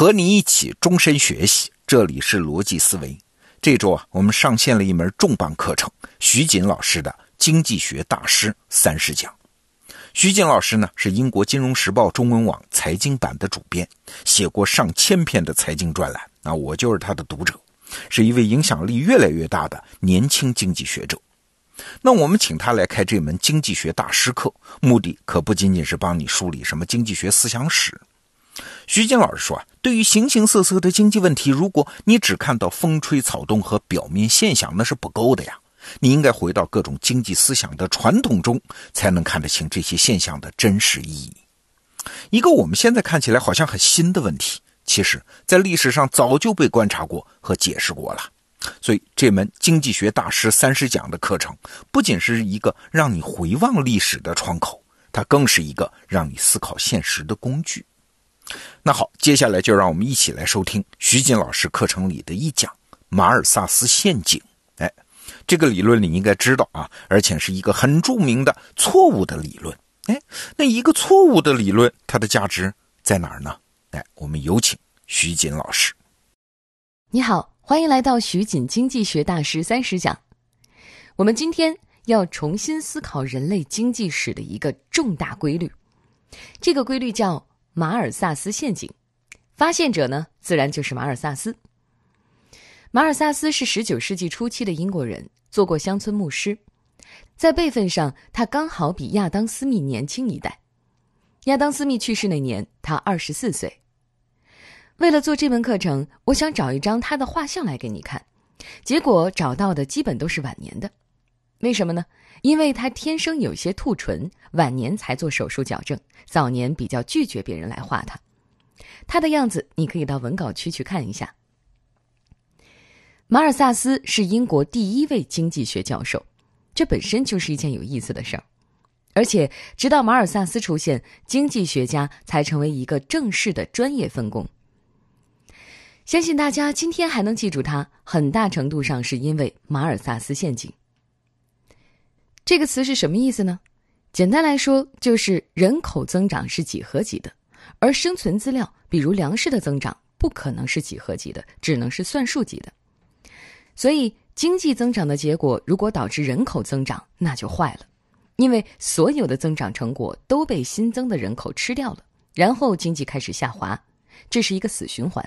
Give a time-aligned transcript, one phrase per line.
[0.00, 3.18] 和你一起终身学习，这里是逻辑思维。
[3.60, 9.30] 这周啊，我们上线了一门重磅课程——徐锦老师的《经济学大师三十讲》。
[10.14, 13.86] 徐锦老师呢，是英国《金融时报》中文网财经版的主编，
[14.24, 16.22] 写过上千篇的财经专栏。
[16.44, 17.60] 啊，我就是他的读者，
[18.08, 21.20] 是一位影响力越来越大的年轻经济学者。
[22.00, 28.00] 那我们请他来开这门经济学大师课，目的可不仅仅是帮你梳理什么经济学思想史。
[28.86, 35.58] 徐静老师说啊，对于形形色色的经济问题，如果你只看到风吹草动和表面现象，那是不够的呀。
[36.00, 38.60] 你应该回到各种经济思想的传统中，
[38.92, 41.34] 才能看得清这些现象的真实意义。
[42.30, 48.22] 一个我们现在看起来好像很新的问题，其实在历史上早就被观察过和解释过了。
[48.82, 51.56] 所以，这门经济学大师三十讲的课程，
[51.90, 57.86] 不仅是一个让你回望历史的窗口，它更是一个让你思考现实的工具。
[58.82, 62.72] 那好，接下来就让我们一起来收听徐锦老师课程里的一讲——
[63.08, 64.42] 马尔萨斯陷阱。
[64.76, 64.90] 哎，
[65.46, 69.76] 这个理论你应该知道啊，而且是一个很著名的错误的理论。
[70.06, 70.20] 哎，
[70.56, 73.56] 那一个错误的理论，它的价值在哪儿呢？
[73.90, 75.92] 哎，我们有请徐锦老师。
[77.10, 80.18] 你好，欢迎来到徐锦经济学大师三十讲。
[81.16, 81.76] 我们今天
[82.06, 85.70] 要重新思考人类经济史的一个重大规律，
[86.60, 87.46] 这个规律叫。
[87.80, 88.92] 马尔萨斯陷阱，
[89.56, 91.56] 发现者呢，自然就是马尔萨斯。
[92.90, 96.58] 马尔萨斯是十九世纪初期的英国人，做过乡村牧师，
[97.36, 100.60] 在辈分上，他刚好比亚当·斯密年轻一代。
[101.44, 103.80] 亚当·斯密去世那年，他二十四岁。
[104.98, 108.22] 为了做这门课程，我想找一张他的画像来给你看，
[108.84, 110.90] 结果找到的基本都是晚年的。
[111.60, 112.04] 为什么呢？
[112.42, 118.18] 因为他天生有些兔唇，晚年才做手术矫正，早年比较拒绝别人来画他。
[119.06, 121.34] 他的样子你可以到文稿区去看一下。
[123.26, 126.26] 马尔萨斯是英国第一位经济学教授，
[126.74, 128.42] 这本身就是一件有意思的事儿。
[129.12, 134.48] 而且，直到马尔萨斯出现，经济学家才成为一个正式的专业分工。
[136.06, 140.72] 相信大家今天还能记住他，很大程度上是因为马尔萨斯陷阱。
[142.44, 143.60] 这个词是什么意思呢？
[144.12, 147.30] 简单来说，就是人口增长是几何级的，
[147.78, 152.72] 而生存资料，比如粮食的增长，不可能是几何级的，只能是算术级的。
[153.76, 157.86] 所以，经济增长的结果如果导致人口增长，那就坏了，
[158.36, 163.80] 因为所有的增长成果都被新增的人口吃掉了，然后经济开始下滑，
[164.28, 165.24] 这是一个死循环。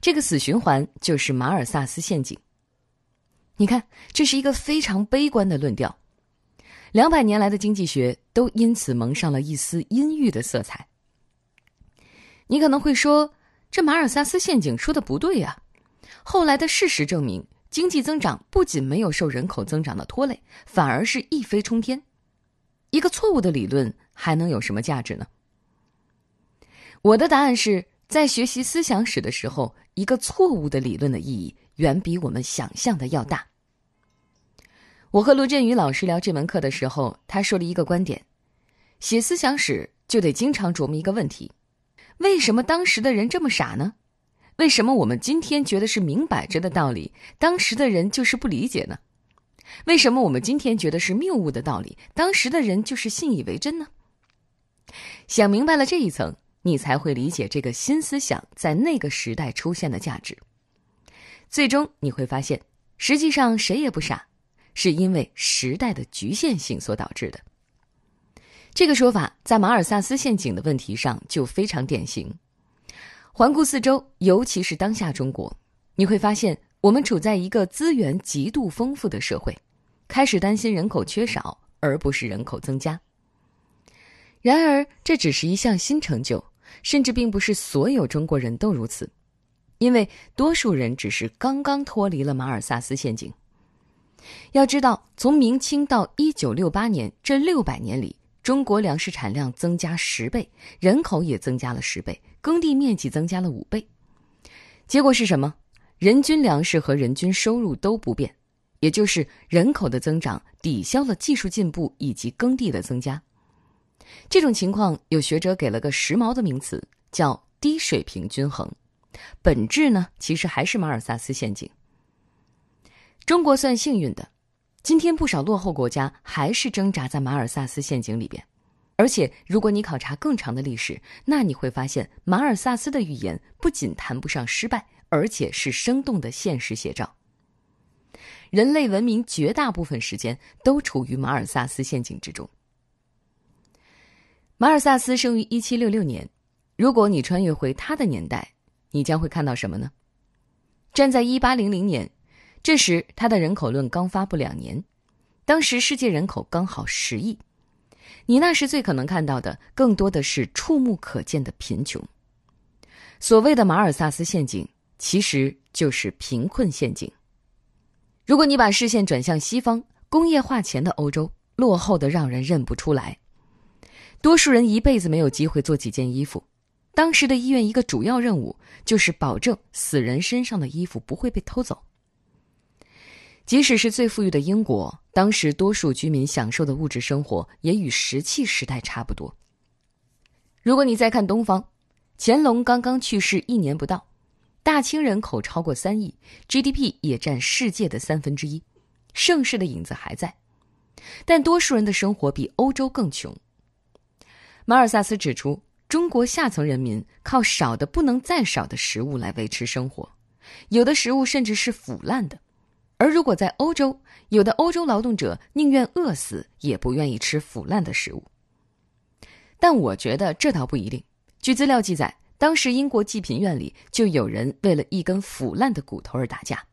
[0.00, 2.38] 这个死循环就是马尔萨斯陷阱。
[3.56, 5.96] 你看，这是一个非常悲观的论调。
[6.92, 10.86] 两百年来的经济学都因此蒙上了一丝阴郁的色彩。
[12.46, 13.32] 你可能会说，
[13.70, 15.62] 这马尔萨斯陷阱说的不对呀。
[16.22, 22.02] 后来的事实证明，经济增长不仅没有受人口增长的拖累，反而是一飞冲天。
[22.90, 25.26] 一个错误的理论还能有什么价值呢？
[27.02, 33.46] 我的答案是在学习思想史的时候，一个错误的理论的意义远比我们想象的要大。
[35.10, 38.24] 我和卢振宇老师聊这门课的时候，他说了一个观点：
[39.00, 41.52] 写思想史就得经常琢磨一个问题，
[42.18, 43.94] 为什么当时的人这么傻呢？
[44.56, 48.98] 为什么我们今天觉得是明摆着的道理，当时的人就是不理解呢？
[49.86, 53.88] 为什么我们今天觉得是谬误的道理，当时的人就是信以为真呢？
[55.26, 60.36] 想明白了这一层，你才会理解这个新思想在那个时代出现的价值。
[61.54, 62.60] 最终你会发现，
[62.98, 64.26] 实际上谁也不傻。
[64.74, 67.38] 是因为时代的局限性所导致的。
[68.72, 72.28] 这个说法在马尔萨斯陷阱的问题上就非常典型。
[73.32, 75.56] 环顾四周，尤其是当下中国，
[75.94, 79.56] 你会发现我们处在一个资源极度丰富的社会，
[80.08, 83.00] 开始担心人口缺少，而不是人口增加。
[84.42, 86.44] 然而，这只是一项新成就，
[86.82, 89.08] 甚至并不是所有中国人都如此，
[89.84, 93.30] 因为多数人只是刚刚脱离了马尔萨斯陷阱。
[94.52, 100.48] 要知道，从明清到一九六八年这六百年里，中国粮食产量增加十倍，
[100.80, 103.86] 人口也增加了十倍，耕地面积增加了五倍。
[104.86, 105.54] 结果是什么？
[105.98, 108.34] 人均粮食和人均收入都不变，
[108.80, 113.20] 也就是人口的增长抵消了技术进步以及耕地的增加。
[114.30, 116.82] 这种情况，有学者给了个时髦的名词，
[117.12, 118.66] 叫“低水平均衡”。
[119.42, 121.68] 本质呢，其实还是马尔萨斯陷阱。
[123.24, 124.28] 中国算幸运的，
[124.82, 128.44] 今天不少落后国家还是挣扎在马尔萨斯陷阱里边。
[128.96, 137.16] 而且，如果你考察更长的历史，那你会发现，马尔萨斯的预言不仅谈不上失败，而且是生动的现实写照。
[138.50, 142.48] 人类文明绝大部分时间都处于马尔萨斯陷阱之中。
[144.58, 146.28] 马尔萨斯生于一七六六年，
[146.76, 148.53] 如果你穿越回他的年代，
[148.94, 149.90] 你将会看到什么呢？
[150.92, 152.08] 站在一八零零年，
[152.62, 154.84] 这时他的人口论刚发布两年，
[155.44, 157.36] 当时世界人口刚好十亿。
[158.26, 162.00] 你那时最可能看到的，更多的是触目可见的贫穷。
[163.18, 167.10] 所谓的马尔萨斯陷阱，其实就是贫困陷阱。
[168.24, 173.18] 如果你把视线转向西方，工业化前的欧洲，落后的让人认不出来。
[174.22, 176.44] 多数人一辈子没有机会做几件衣服。
[176.94, 181.82] 当时的医院一个主要任务就是保证死人身上的衣服不会被偷走。
[183.46, 189.36] 即使是最富裕的英国，当时多数居民享受的物质生活也与石器时代差不多。
[190.62, 191.62] 如果你再看东方，
[192.16, 194.06] 乾隆刚刚去世一年不到，
[194.62, 196.14] 大清人口超过三亿
[196.48, 198.62] ，GDP 也占世界的三分之一，
[199.12, 200.34] 盛世的影子还在，
[201.26, 203.36] 但多数人的生活比欧洲更穷。
[204.64, 205.60] 马尔萨斯指出，
[205.94, 210.10] 中国下层人民靠少的不能再少的食物来维持生活，
[210.70, 212.36] 有的食物甚至是腐烂的。
[212.96, 214.00] 而如果在欧洲，
[214.30, 218.24] 有的欧洲劳动者宁愿饿死，也不愿意吃腐烂的食物。
[219.60, 221.00] 但我觉得这倒不一定。
[221.40, 226.66] 据资料记载，当时英国济贫院里就有人为了一根腐烂的骨头而打架。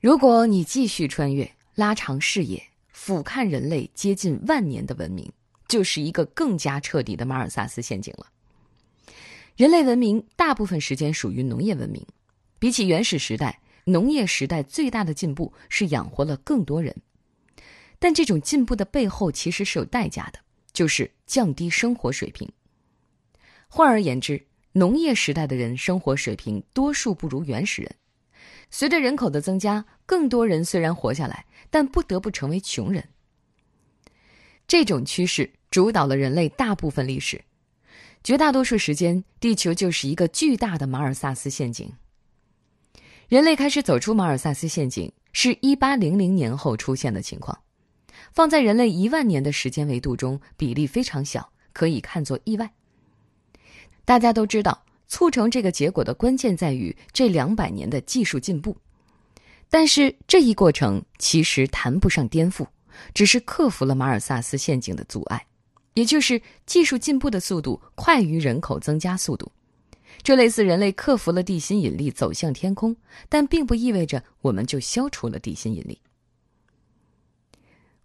[0.00, 5.32] 如果你继续穿越，拉长视野，俯瞰人类接近万年的文明，
[5.70, 8.26] 就是一个更加彻底的马尔萨斯陷阱了。
[9.56, 12.04] 人类文明大部分时间属于农业文明，
[12.58, 13.58] 比起原始时代。
[13.84, 16.94] 农业时代最大的进步是养活了更多人，
[17.98, 20.38] 但这种进步的背后其实是有代价的，
[20.72, 22.48] 就是降低生活水平。
[23.68, 27.94] 换而言之，农业时代的人生活水平多数不如原始人。
[28.70, 33.02] 随着人口的增加，更多人虽然活下来，但不得不成为穷人。
[34.68, 37.44] 这种趋势主导了人类大部分历史，
[38.24, 41.92] 绝大多数时间，地球就是一个巨大的马尔萨斯陷阱。
[43.28, 47.56] 人类开始走出马尔萨斯陷阱，是一八零零年后出现的情况。
[48.32, 52.68] 放在人类一万年的时间维度中，比例非常小，可以看作意外。
[54.04, 58.76] 大家都知道，促成这个结果的关键在于这两百年的技术进步。
[59.68, 62.66] 但是这一过程其实谈不上颠覆，
[63.14, 65.46] 只是克服了马尔萨斯陷阱的阻碍，
[65.94, 69.50] 也就是技术进步的速度快于人口增加速度。
[70.22, 72.94] 这类似人类克服了地心引力走向天空，
[73.28, 75.98] 但并不意味着我们就消除了地心引力。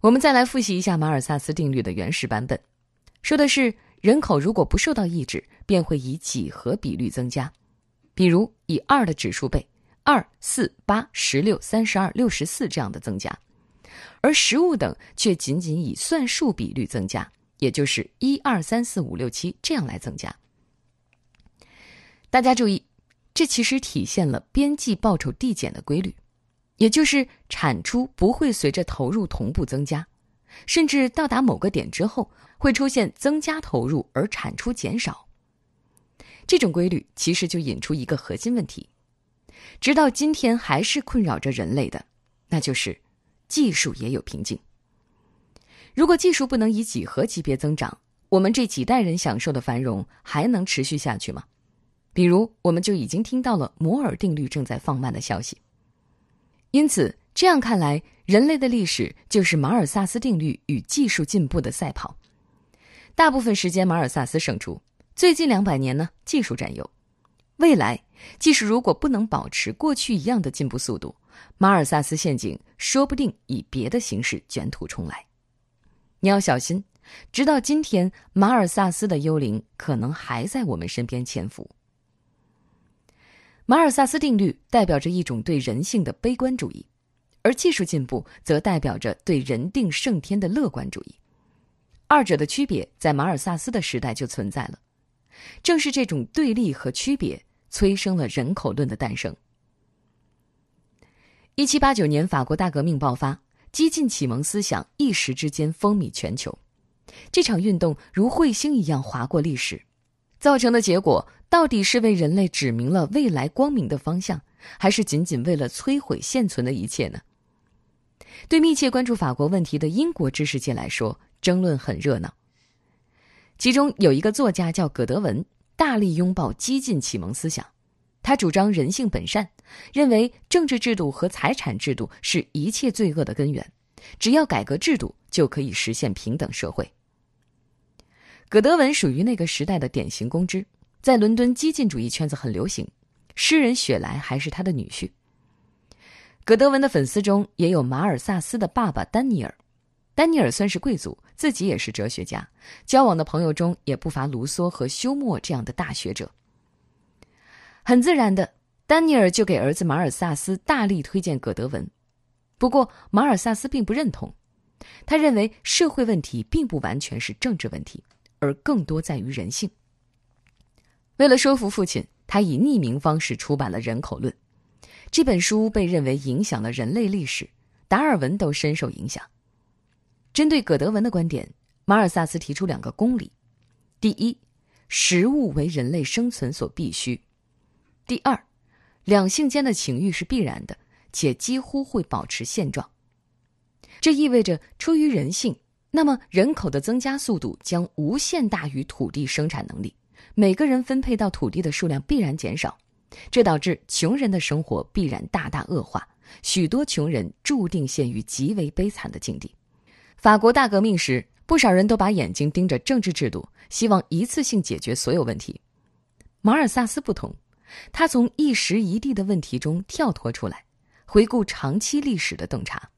[0.00, 2.58] 我们再来复习一下马尔萨斯定律的原始版本，
[3.22, 7.52] 说的是人口如果不受到抑制，便会以几何比率增加，
[8.14, 9.66] 比如以二的指数倍，
[10.04, 13.36] 二、四、八、十六、三十二、六十四这样的增加，
[14.20, 20.34] 而食物等却仅仅以算术比率增加，也就是一二三四五六七这样来增加。
[22.30, 22.84] 大家注意，
[23.32, 26.14] 这其实体现了边际报酬递减的规律，
[26.76, 30.06] 也就是产出不会随着投入同步增加，
[30.66, 35.26] 甚至到达某个点之后会出现增加投入而产出减少。
[36.46, 38.88] 这种规律其实就引出一个核心问题，
[39.80, 42.04] 直到今天还是困扰着人类的，
[42.48, 43.00] 那就是
[43.48, 44.58] 技术也有瓶颈。
[45.96, 47.96] 如果技术不能以几何级别增长，
[48.28, 51.42] 我们这几代人享受的繁荣还能持续下去吗？
[52.12, 55.56] 比如，我们就已经听到了摩尔定律正在放慢的消息。
[56.70, 62.14] 因此，这样看来，人类的历史就是马尔萨斯定律与技术进步的赛跑。
[63.14, 64.78] 大部分时间，马尔萨斯胜出；
[65.14, 66.90] 最近两百年呢，技术占优。
[67.56, 67.98] 未来，
[68.38, 71.16] 技术如果不能保持过去一样的进步速度，
[71.56, 75.25] 马尔萨斯陷阱说不定以别的形式卷土重来。
[76.20, 76.82] 你要小心，
[77.30, 81.70] 直到今天，马尔萨斯的幽灵可能还在我们身边潜伏。
[83.64, 86.86] 马尔萨斯定律代表着一种对人性的悲观主义，
[87.42, 91.14] 而技术进步则代表着对人定胜天的乐观主义。
[92.06, 94.78] 二者的区别在马尔萨斯的时代就存在了。
[95.62, 99.34] 正是这种对立和区别，催生了人口论的诞生。
[101.56, 103.40] 一七八九年，法国大革命爆发，
[103.76, 106.58] 激进启蒙思想一时之间风靡全球。
[107.30, 109.82] 这场运动如彗星一样划过历史，
[110.40, 111.28] 造成的结果。
[111.50, 114.40] 到底是为人类指明了未来光明的方向，
[114.78, 117.20] 还是仅仅为了摧毁现存的一切呢？
[118.48, 122.32] 对密切关注法国问题的英国知识界来说，争论很热闹。
[123.58, 125.44] 其中有一个作家叫葛德文，
[125.76, 127.66] 大力拥抱激进启蒙思想。
[128.26, 129.48] 他主张人性本善，
[129.92, 133.64] 认为政治制度和财产制度是一切罪恶的根源，
[134.18, 136.90] 只要改革制度就可以实现平等社会。
[138.48, 140.66] 葛德文属于那个时代的典型公知，
[141.00, 142.84] 在伦敦激进主义圈子很流行。
[143.36, 145.08] 诗人雪莱还是他的女婿。
[146.44, 149.54] 葛德文的粉丝中也有马尔萨斯的爸爸丹尼尔，
[150.16, 152.44] 丹尼尔算是贵族，自己也是哲学家，
[152.86, 156.28] 交往的朋友中也不乏卢梭和休谟这样的大学者。
[157.88, 158.52] 很自然的，
[158.88, 161.88] 丹尼尔就给儿子马尔萨斯大力推荐葛德文。
[162.58, 164.34] 不过，马尔萨斯并不认同，
[165.06, 168.02] 他认为社会问题并不完全是政治问题，
[168.40, 169.70] 而更多在于人性。
[171.18, 174.34] 为了说服父亲，他以匿名方式出版了《人口论》
[175.12, 177.48] 这本书，被认为影响了人类历史，
[177.86, 179.22] 达尔文都深受影响。
[180.32, 181.48] 针对葛德文的观点，
[181.84, 183.30] 马尔萨斯提出两个公理：
[184.00, 184.36] 第一，
[184.88, 187.20] 食物为人类生存所必须。
[188.06, 188.40] 第二，
[189.02, 190.78] 两性间的情欲是必然的，
[191.12, 192.88] 且几乎会保持现状。
[194.00, 195.56] 这意味着，出于人性，
[195.90, 199.92] 那么人口的增加速度将无限大于土地生产能力，
[200.36, 202.78] 每个人分配到土地的数量必然减少，
[203.28, 206.06] 这导致穷人的生活必然大大恶化，
[206.42, 209.52] 许多穷人注定陷于极为悲惨的境地。
[210.16, 215.60] 法国大革命时，不少人都把眼睛盯着政治制度，希望一次性解决所有问题。
[216.40, 217.34] 马尔萨斯不同。
[217.92, 220.64] 他从一时一地的问题中跳脱出来，
[221.04, 222.90] 回顾长期历史的洞察。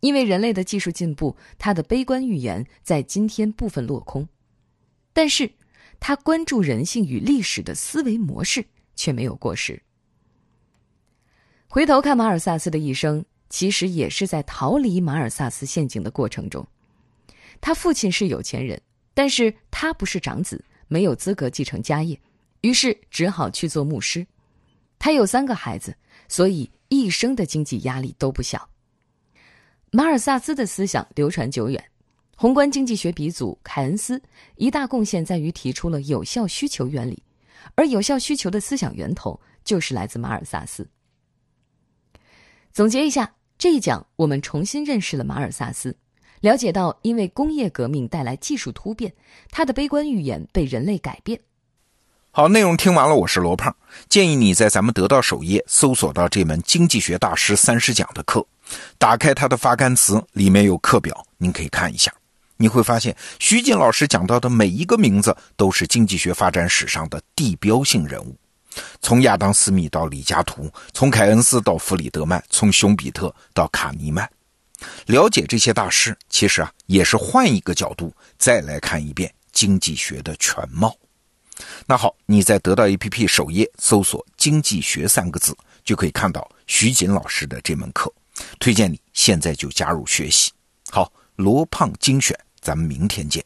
[0.00, 4.28] 因为人类的技术进步，他的悲观预言在今天部分落空。
[5.12, 5.50] 但是，
[5.98, 9.82] 他关注人性与历史的思维模式却没有过时。
[11.68, 16.66] 回头看马尔萨斯的一生，其实也是在逃离马尔萨斯陷阱的过程中。
[17.60, 18.80] 他父亲是有钱人，
[19.14, 22.20] 但是他不是长子，没有资格继承家业。
[22.60, 24.26] 于是只好去做牧师。
[24.98, 25.96] 他有三个孩子，
[26.28, 28.68] 所以一生的经济压力都不小。
[29.90, 31.82] 马尔萨斯的思想流传久远，
[32.36, 34.20] 宏观经济学鼻祖凯恩斯
[34.56, 37.22] 一大贡献在于提出了有效需求原理，
[37.74, 40.88] 而有效需求的思想源头就是来自马尔萨斯。
[42.72, 45.96] 总结一下，这一讲我们重新认识了马尔萨斯，
[46.40, 49.12] 了解到因为工业革命带来技术突变，
[49.50, 51.40] 他的悲观预言被人类改变。
[52.36, 53.74] 好，内容听完了，我是罗胖。
[54.10, 58.46] 建议你在咱们得到首页搜索到这门经济学大师三十讲的课，
[58.98, 62.12] 打开它的发刊词，里面有课表，您可以看一下。
[62.58, 68.36] 你会发现，徐锦老师讲到的每一个名字都是经济学发展史上的地标性人物，
[69.00, 74.30] 从亚当·斯密到李嘉图，从凯恩斯到弗里德曼，从熊彼特到卡尼曼。
[75.06, 80.94] 了解这些大师，其实啊，也是换一个角度再来看一遍经济学的全貌。
[81.86, 88.12] 那好，你在得到 APP 首页搜索“经济学”三个字，就可以看到徐锦老师的这门课，
[88.58, 90.52] 推荐你现在就加入学习。
[90.90, 93.44] 好，罗胖精选，咱们明天见。